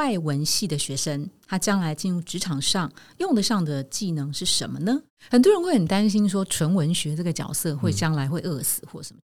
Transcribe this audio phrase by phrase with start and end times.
[0.00, 4.98] 外文系的学生，他将来进入职场上用得上的技能是什么呢？
[5.30, 9.20] 很多人会很担心说，纯文学这个角色会将来会饿死或什么。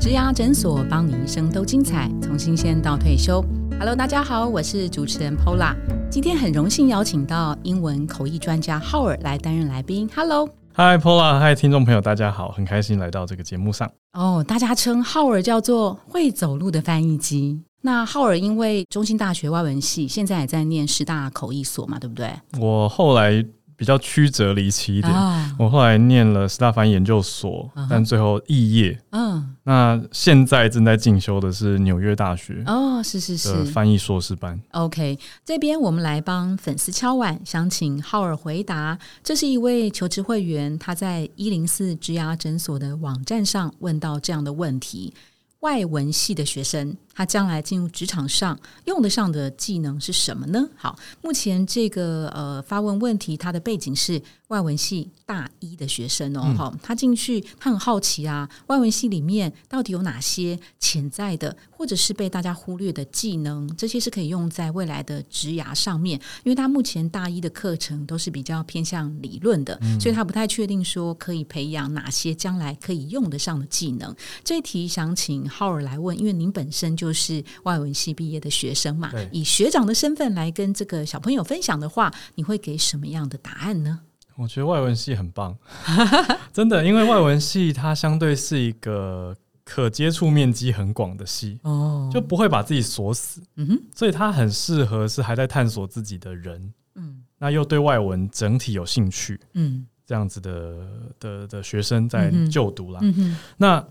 [0.00, 3.44] 植牙诊所帮你一生都精彩，从新鲜到退休。
[3.78, 5.76] Hello，大家好，我是主持人 Pola。
[6.10, 10.08] 今天很荣幸邀请到英文口译专家浩尔来担任来宾。
[10.16, 10.48] Hello。
[10.72, 13.90] 嗨，Pola，嗨，听众朋友，大家好，很开心来到这个节目上。
[14.16, 17.60] 哦，大家称浩尔叫做会走路的翻译机。
[17.82, 22.30] 那浩尔因为中心大学外文系，现在也在念师大口译所嘛，对不对？
[22.58, 23.44] 我后来。
[23.76, 25.12] 比较曲折离奇一点，
[25.58, 28.98] 我后来念了斯大凡研究所，但最后肄业。
[29.10, 34.58] 嗯，那现在正在进修的是纽约大学哦，是是是翻译硕士班。
[34.72, 38.98] OK，这边我们来帮粉丝敲碗，想请浩尔回答。
[39.22, 45.12] 这是一位求职会员，他在一零四植牙诊所的网站上问到这样的问题：
[45.60, 46.96] 外文系的学生。
[47.16, 50.68] 他将来进入职场上用得上的技能是什么呢？
[50.76, 63.74] 好，目前这个呃发问问题，他的背景是外文系大一的学生哦，哈，他进去他很好奇啊，外文系里面到底有哪些潜在的或者是被大家忽略的技能？
[63.76, 74.14] 这些是可以用在未来的职涯上面，因为他目前大一的课程都是比较偏向理论的，所以他不太确定说可以培养哪些将来可以用得上的技能。
[74.44, 77.05] 这一题想请浩尔来问，因为您本身就。
[77.06, 84.00] 就是外文系毕业的学生嘛，以学长的身份来跟这个小朋友分享的话，你会给什么样的答案呢？
[84.34, 85.56] 我觉得外文系很棒，
[86.52, 89.32] 真的，因为外文系它相对是一个
[89.64, 100.88] 可接触面积很广的系哦，就不会把自己锁死，嗯哼，所以它很适合是还在探索自己的人，嗯，那又对外文整体有兴趣，嗯，这样子的
[101.20, 103.86] 的的学生在就读啦，嗯哼，那。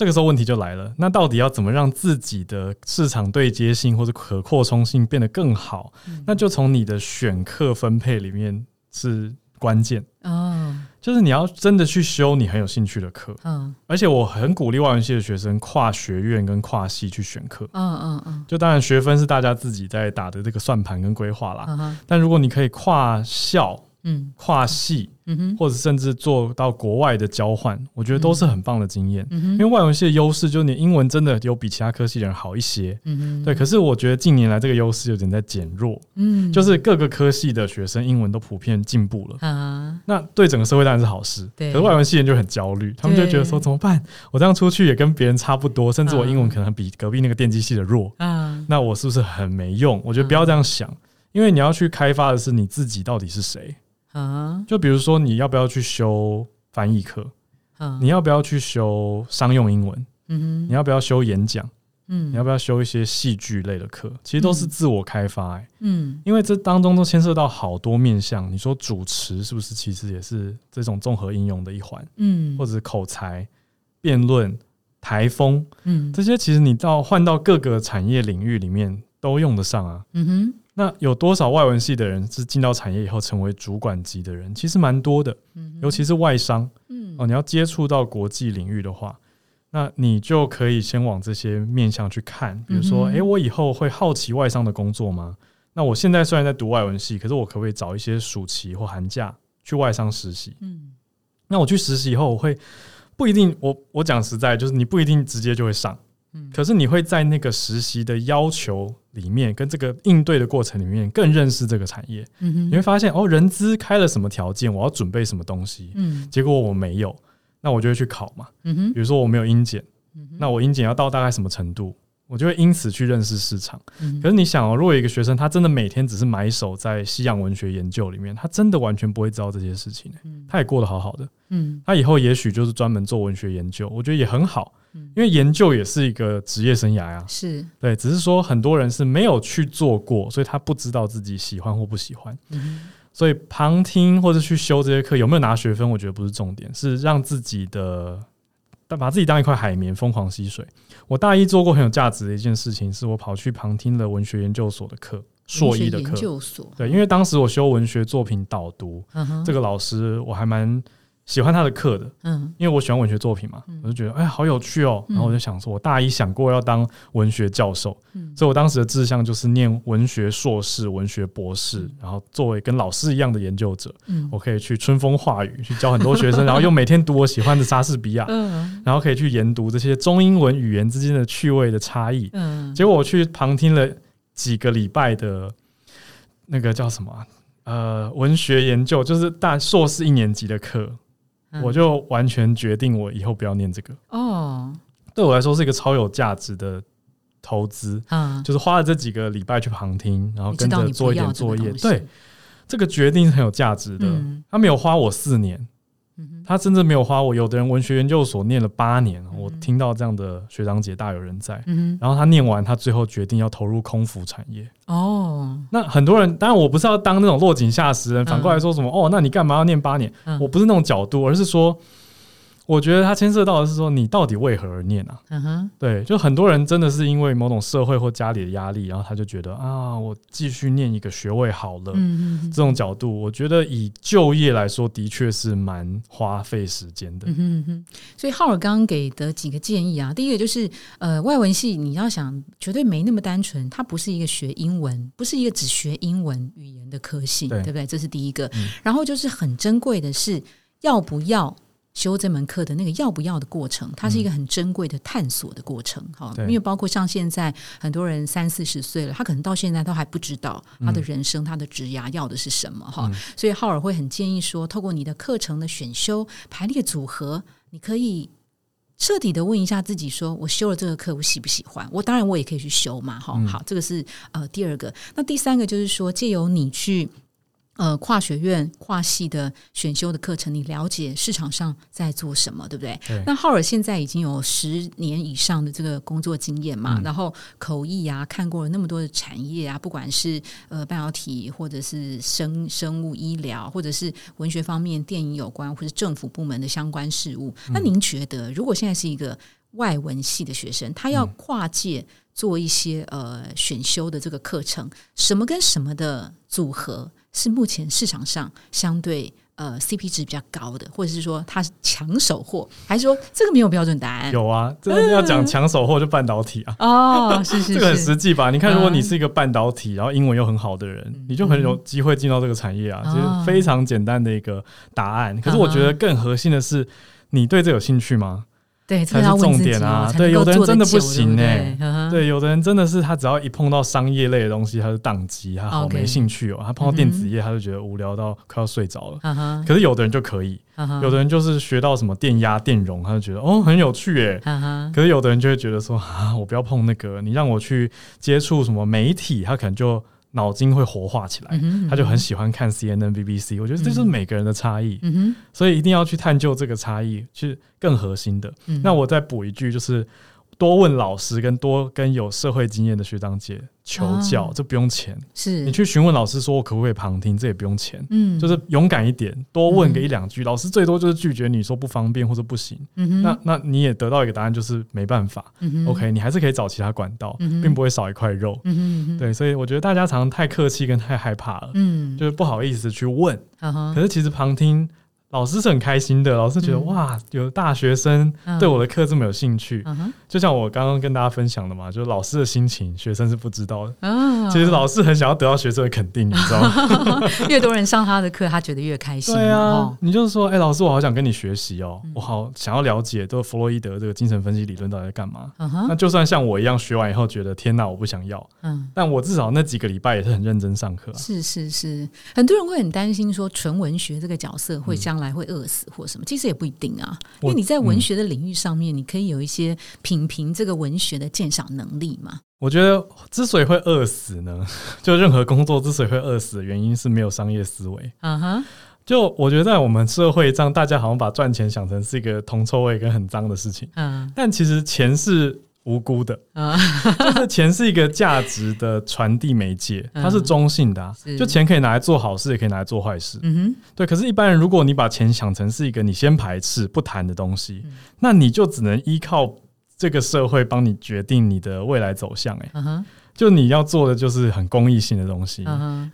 [0.00, 5.92] 这个时候问题就来了，那到底要怎么让自己的市场对接性或者可扩充性变得更好？
[6.26, 10.02] 那就从你的选课分配里面是关键。
[10.22, 23.78] 哦，就是你要真的去修你很有兴趣的课，嗯，而且我很鼓励外文系的学生跨学院跟跨系去选课，嗯嗯嗯，就当然学分是大家自己在打的这个算盘跟规划啦，但如果你可以跨校。
[24.02, 29.26] 嗯，跨系，嗯哼，或者甚至做到国外的交换，我觉得都是很棒的经验。
[29.30, 32.98] 嗯，因为外文系的优势就是你英文真的有比其他科系的人好一些。
[33.04, 33.54] 嗯哼，对。
[33.54, 36.00] 可是我觉得近年来这个优势有点在减弱。
[36.14, 39.46] 嗯，就是各个科系的学生英文都普遍进步了。
[39.46, 41.48] 啊，那对整个社会当然是好事。
[41.54, 41.72] 对。
[41.72, 44.02] 可是外文系人就很焦虑，他们就觉得说怎么办？
[44.30, 48.12] 我这样出去也跟别人差不多，甚至我英文可能比隔壁那个电机系的弱。
[48.18, 50.00] 啊，那我是不是很没用？
[50.04, 50.90] 我觉得不要这样想，
[51.32, 53.74] 因为你要去开发的是你自己到底是谁。
[54.12, 57.26] 啊，就比如说你要不要去修翻译课？
[58.00, 60.06] 你要不要去修商用英文？
[60.28, 61.66] 嗯哼，你要不要修演讲？
[62.08, 64.12] 嗯，你要不要修一些戏剧类的课？
[64.22, 68.52] 其实都是自我开发，哎，嗯，因为这当中都牵涉到好多面向。
[68.52, 72.06] 你说主持是不是其实也是这种综合应用的一环？
[72.16, 73.46] 嗯，或者口才、
[74.00, 74.58] 辩论、
[75.00, 80.04] 台风，嗯，这些其实你到换到各个产业领域里面都用得上啊。
[80.12, 80.54] 嗯哼。
[80.80, 84.54] 那有多少外文系的人是进到产业以后成为主管级的人？
[84.54, 85.36] 其实蛮多的，
[85.82, 86.66] 尤其是外商。
[86.88, 89.14] 嗯，哦，你要接触到国际领域的话，
[89.68, 92.64] 那你就可以先往这些面向去看。
[92.66, 95.36] 比如说，哎，我以后会好奇外商的工作吗？
[95.74, 100.56] 那我现在虽然在读外文系，可是我可不可以找一些暑期或寒假去外商实习？
[100.60, 100.94] 嗯，
[101.46, 102.56] 那我去实习以后，我会
[103.18, 103.54] 不一定。
[103.60, 105.98] 我我讲实在，就是你不一定直接就会上。
[106.54, 112.24] 可是你会在那个实习的要求里面，跟这个应对的过程里面，更认识这个产业。
[112.38, 115.90] 你会发现，哦，人资开了什么条件，我要准备什么东西。
[115.94, 117.14] 嗯，结果我没有，
[117.60, 118.46] 那我就会去考嘛。
[118.64, 119.84] 嗯哼，比如说我没有英检，
[120.38, 121.96] 那我英检要到大概什么程度？
[122.30, 123.80] 我就会因此去认识市场。
[124.22, 130.12] 可是你想哦，如果一个学生，他真的每天只是埋首在西洋文学研究里面，他真的完全不会知道这些事情。
[130.24, 131.28] 嗯，他也过得好好的。
[131.48, 134.72] 嗯，他以后也许就是专门做文学研究，我觉得也很好。
[134.92, 137.24] 因为研究也是一个职业生涯呀。
[137.26, 142.36] 是对，只是说很多人是没有去做过，所以他不知道自己喜欢或不喜欢。
[142.50, 142.80] 嗯，
[143.12, 148.20] 所以旁听或者去修这些课有没有拿学分，我觉得不是重点，是让自己的。
[148.90, 150.66] 但把自己当一块海绵，疯狂吸水。
[151.06, 156.08] 我大一做过很有价值的一件事情，是我跑去旁听了文学研究所的课，硕一的课。
[156.08, 159.04] 研究所对，因为当时我修文学作品导读，
[159.46, 160.82] 这个老师我还蛮
[161.30, 165.04] 喜欢他的课的，嗯，因为我喜欢文学作品嘛，我就觉得哎，好有趣哦。
[165.08, 167.96] 然后我就想说，我大一想过要当文学教授，
[168.34, 173.94] 所以我当时的志向就是念文学硕士、文学博士，然后作为跟老师一样的研究者，
[174.28, 178.26] 我可以去春风化雨，去教很多学生， 然后又每天读我喜欢的莎士比亚，
[178.84, 182.28] 然后可以去研读这些中英文语言之间的趣味的差异。
[182.32, 183.88] 嗯，结果我去旁听了
[184.34, 185.48] 几个礼拜的
[186.46, 187.24] 那个叫什么
[187.62, 190.90] 呃文学研究，就是大硕士一年级的课。
[191.62, 194.72] 我就完全决定，我以后不要念这个哦。
[195.14, 196.82] 对我来说是一个超有价值的
[197.42, 201.72] 投资，嗯，就是花了这几个礼拜去旁听，然后跟着做一点作业。
[201.72, 202.06] 对，
[202.68, 204.06] 这个决定是很有价值的。
[204.50, 205.66] 他没有花我四年。
[206.46, 211.62] 他真正没有花我，有的人文学研究所念了八年，我听到这样的学长姐大有人在。
[212.00, 214.68] 然后他念完，他最后决定要投入空服产业。
[214.86, 220.12] 哦，那很多人，当然我不是要当那种落井下石人，反过来说什么哦，那你干嘛要念八年？
[220.40, 221.76] 我不是那种角度，而是说。
[222.70, 225.20] 我觉得它牵涉到的是说，你到底为何而念啊？
[225.30, 231.92] 嗯哼，对，就很多人真的是因为某种社会或家里的压力，然后他就觉得啊，我继续念一个学位好了。
[231.96, 237.26] 嗯嗯这种角度，我觉得以就业来说，的确是蛮花费时间的。
[237.28, 237.84] 嗯哼，
[238.16, 240.70] 所以浩尔刚刚给的几个建议啊，第一个就是，
[241.00, 247.84] 呃，外文系你要想，绝对没那么单纯，它不是一个学英文，不是一个只学英文语言的科系，对不对？
[247.84, 248.48] 这是第一个。
[248.84, 250.40] 然后就是很珍贵的是，
[250.82, 251.56] 要不要？
[251.92, 256.32] 修这门课的那个要不要的过程，它是一个很珍贵的探索的过程，哈。
[256.40, 263.10] 因为包括像现在很多人三四十岁了，他可能到现在都还不知道他的人生、他的职涯要的是什么，哈。
[263.36, 268.30] 所以浩尔会很建议说，透过你的课程的选修排列组合，你可以
[268.96, 271.88] 彻底的问一下自己：说我修了这个课，我喜不喜欢？
[271.90, 273.36] 我当然我也可以去修嘛，哈。
[273.46, 274.94] 好，这个是呃第二个。
[275.16, 277.08] 那第三个就是说，借由你去。
[277.80, 283.00] 呃，跨学院、跨系的选修的课程，你了解市场上在做什么，对不对？
[283.24, 297.54] 那浩尔现在已经有十年以上的这个工作经验嘛，然后口译啊，看过了那么多的产业啊，不管是呃半导体，或者是生生物医疗，或者是文学方面、电影有关，或者政府部门的相关事务。
[297.72, 299.38] 那您觉得，如果现在是一个
[299.70, 307.10] 外文系的学生，他要跨界做一些呃选修的这个课程，什么跟什么的组合？
[307.32, 314.32] 是目前市场上相对呃 CP 值比较高的，或者是说它是抢手货，还是说这个没有标准答案？
[314.32, 316.76] 有啊，真的要讲抢手货就半导体啊。
[316.78, 318.50] 哦，是是， 这个很实际吧？
[318.50, 323.02] 你看，如果你是一个半导体，然后英文又很好的人，你就很有机会进到这个产业啊。
[323.04, 325.40] 其实非常简单的一个答案。
[325.40, 326.86] 可是我觉得更核心的是，
[327.30, 328.44] 你对这有兴趣吗？
[328.86, 330.12] 对，才是重点啊！
[330.18, 331.78] 对，有的人真的不行哎，
[332.10, 336.60] 对，有的人真的是他只要一碰到商业类的东西，他就宕机，他好没兴趣哦。
[336.64, 339.64] 他碰到电子业，他就觉得无聊到快要睡着了。
[339.66, 340.60] 可是有的人就可以，
[341.02, 344.38] 有的人就是学到什么电压、电容，他就觉得哦很有趣哎。
[344.94, 350.02] 可是有的人就会觉得说啊，我不要碰那个，你让我去接触什么媒体，他可能就。
[350.32, 353.60] 脑筋会活化起来，他就很喜欢看 CNN、BBC。
[353.60, 354.96] 我觉得这是每个人的差异，
[355.52, 358.48] 所以一定要去探究这个差异，是更核心的。
[358.80, 360.06] 那我再补一句，就是。
[360.60, 365.18] 多问老师，跟多跟有社会经验的学长姐求教，这不用钱。
[365.32, 368.06] 是你去询问老师说，我可不可以旁听，这也不用钱。
[368.10, 372.78] 嗯，就是勇敢一点，多问个一两句，老师最多就是拒绝你说不方便或者不行。
[372.96, 375.42] 嗯那那你也得到一个答案，就是没办法。
[375.60, 378.60] 嗯 OK，你还是可以找其他管道，并不会少一块肉。
[378.64, 381.70] 嗯对，所以我觉得大家常常太客气跟太害怕了。
[381.72, 383.34] 嗯，就是不好意思去问。
[383.94, 384.86] 可是其实旁听。
[385.30, 389.84] 老师是很开心的，老师觉得哇，有大学生对我的课这么有兴趣，
[390.28, 393.94] 就像我刚刚跟大家分享的嘛，就是老师的心情，学生是不知道的。
[394.50, 397.20] 其实老师很想要得到学生的肯定，你知道吗？
[397.48, 399.32] 越多人上他的课，他觉得越开心。
[399.32, 405.52] 对啊，你就是说，哎，老师，我好想跟你学习哦，我好想要了解，这弗洛伊德这个精神分析理论到底在干嘛。
[405.88, 411.12] 那就算像我一样学完以后觉得天哪，我不想要，嗯，但我至少那几个礼拜也是很认真上课。
[411.14, 417.18] 是是是，很多人会很担心说，纯文学这个角色会将来会饿死或什么，其实也不一定啊。
[417.42, 422.40] 因为你在文学的领域上面，你可以有一些品评这个文学的鉴赏能力嘛。
[422.58, 424.66] 我觉得之所以会饿死呢，
[425.02, 428.12] 就任何工作之所以会饿死的原因是没有商业思维。
[428.20, 428.64] 嗯哼，
[429.06, 433.88] 就我觉得在我们社会上，大家好像把赚钱想成是一个铜臭味跟很脏的事情。
[433.94, 436.38] 嗯，但其实钱是无辜的。
[436.52, 436.76] 啊，
[437.34, 441.12] 就是钱是一个价值的传递媒介， 它是中性的。
[441.38, 443.38] 就钱可以拿来做好事，也可以拿来做坏事。
[443.42, 444.06] 嗯哼，对。
[444.06, 447.84] 可是，一般人如果你把钱想成是一个你先排斥不谈的东西，
[448.18, 449.54] 那你就只能依靠。
[449.96, 455.62] 这个社会帮你决定你的未来走向，哎，就你要做的就是很公益性的东西，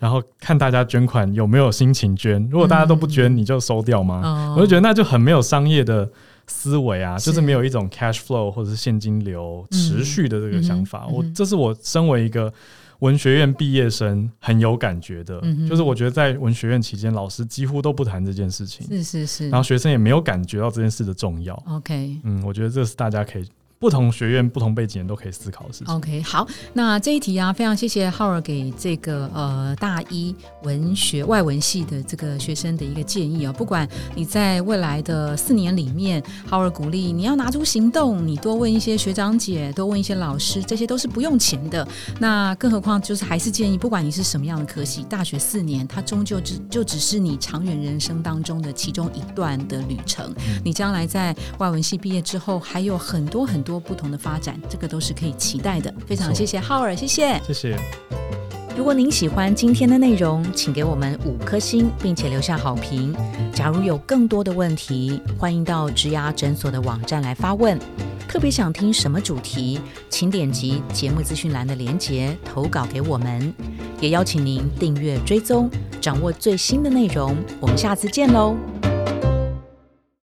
[0.00, 2.44] 然后看大家捐款有没有心情捐。
[2.50, 4.52] 如果大家都不捐，你就收掉吗？
[4.56, 6.10] 我就觉得那就很没有商业的
[6.46, 11.06] 思维啊，就是没有一种 cash flow 或者是现金流持续的这个想法。
[11.06, 12.52] 我这是我身为一个
[13.00, 21.54] 文学院毕业生很有感觉的，就是我觉得在文学院期间，老师几乎都不谈这件事情，是是是，然后学生也没有感觉到这件事的重要。
[21.68, 23.46] OK，嗯，我觉得这是大家可以。
[23.78, 25.94] 不同学院、不同背景都可以思考的事情。
[25.94, 33.52] OK，好，那这一题啊，非常谢谢浩尔给这个呃大一文学外文系的这个学生的一个建议啊。
[33.52, 41.86] 不管你在未来的四年里面，浩尔鼓励你要拿出行动，你多问一些学长姐，多问一些老师，这些都是不用钱的。
[42.18, 50.34] 那更何况就是还是建议，不管你是什么样的科系，大学四年它终究只就只是你长远人生当中的其中一段的旅程。
[50.64, 53.65] 你将来在外文系毕业之后，还有很多很。
[53.66, 55.92] 多不同的发展，这个都是可以期待的。
[56.06, 57.76] 非常谢谢浩尔，谢谢，谢谢。
[58.76, 63.14] 如果您喜欢今天的内容，请给我们五颗星，并且留下好评。
[63.52, 67.76] 假如有更多的问题，欢迎到植牙诊所的网站来发问。
[68.28, 69.80] 特别想听什么主题，
[70.10, 73.52] 请点击节目资讯栏的连结投稿给我们。
[73.98, 75.70] 也邀请您订阅追踪，
[76.00, 77.34] 掌握最新的内容。
[77.60, 78.75] 我们下次见喽。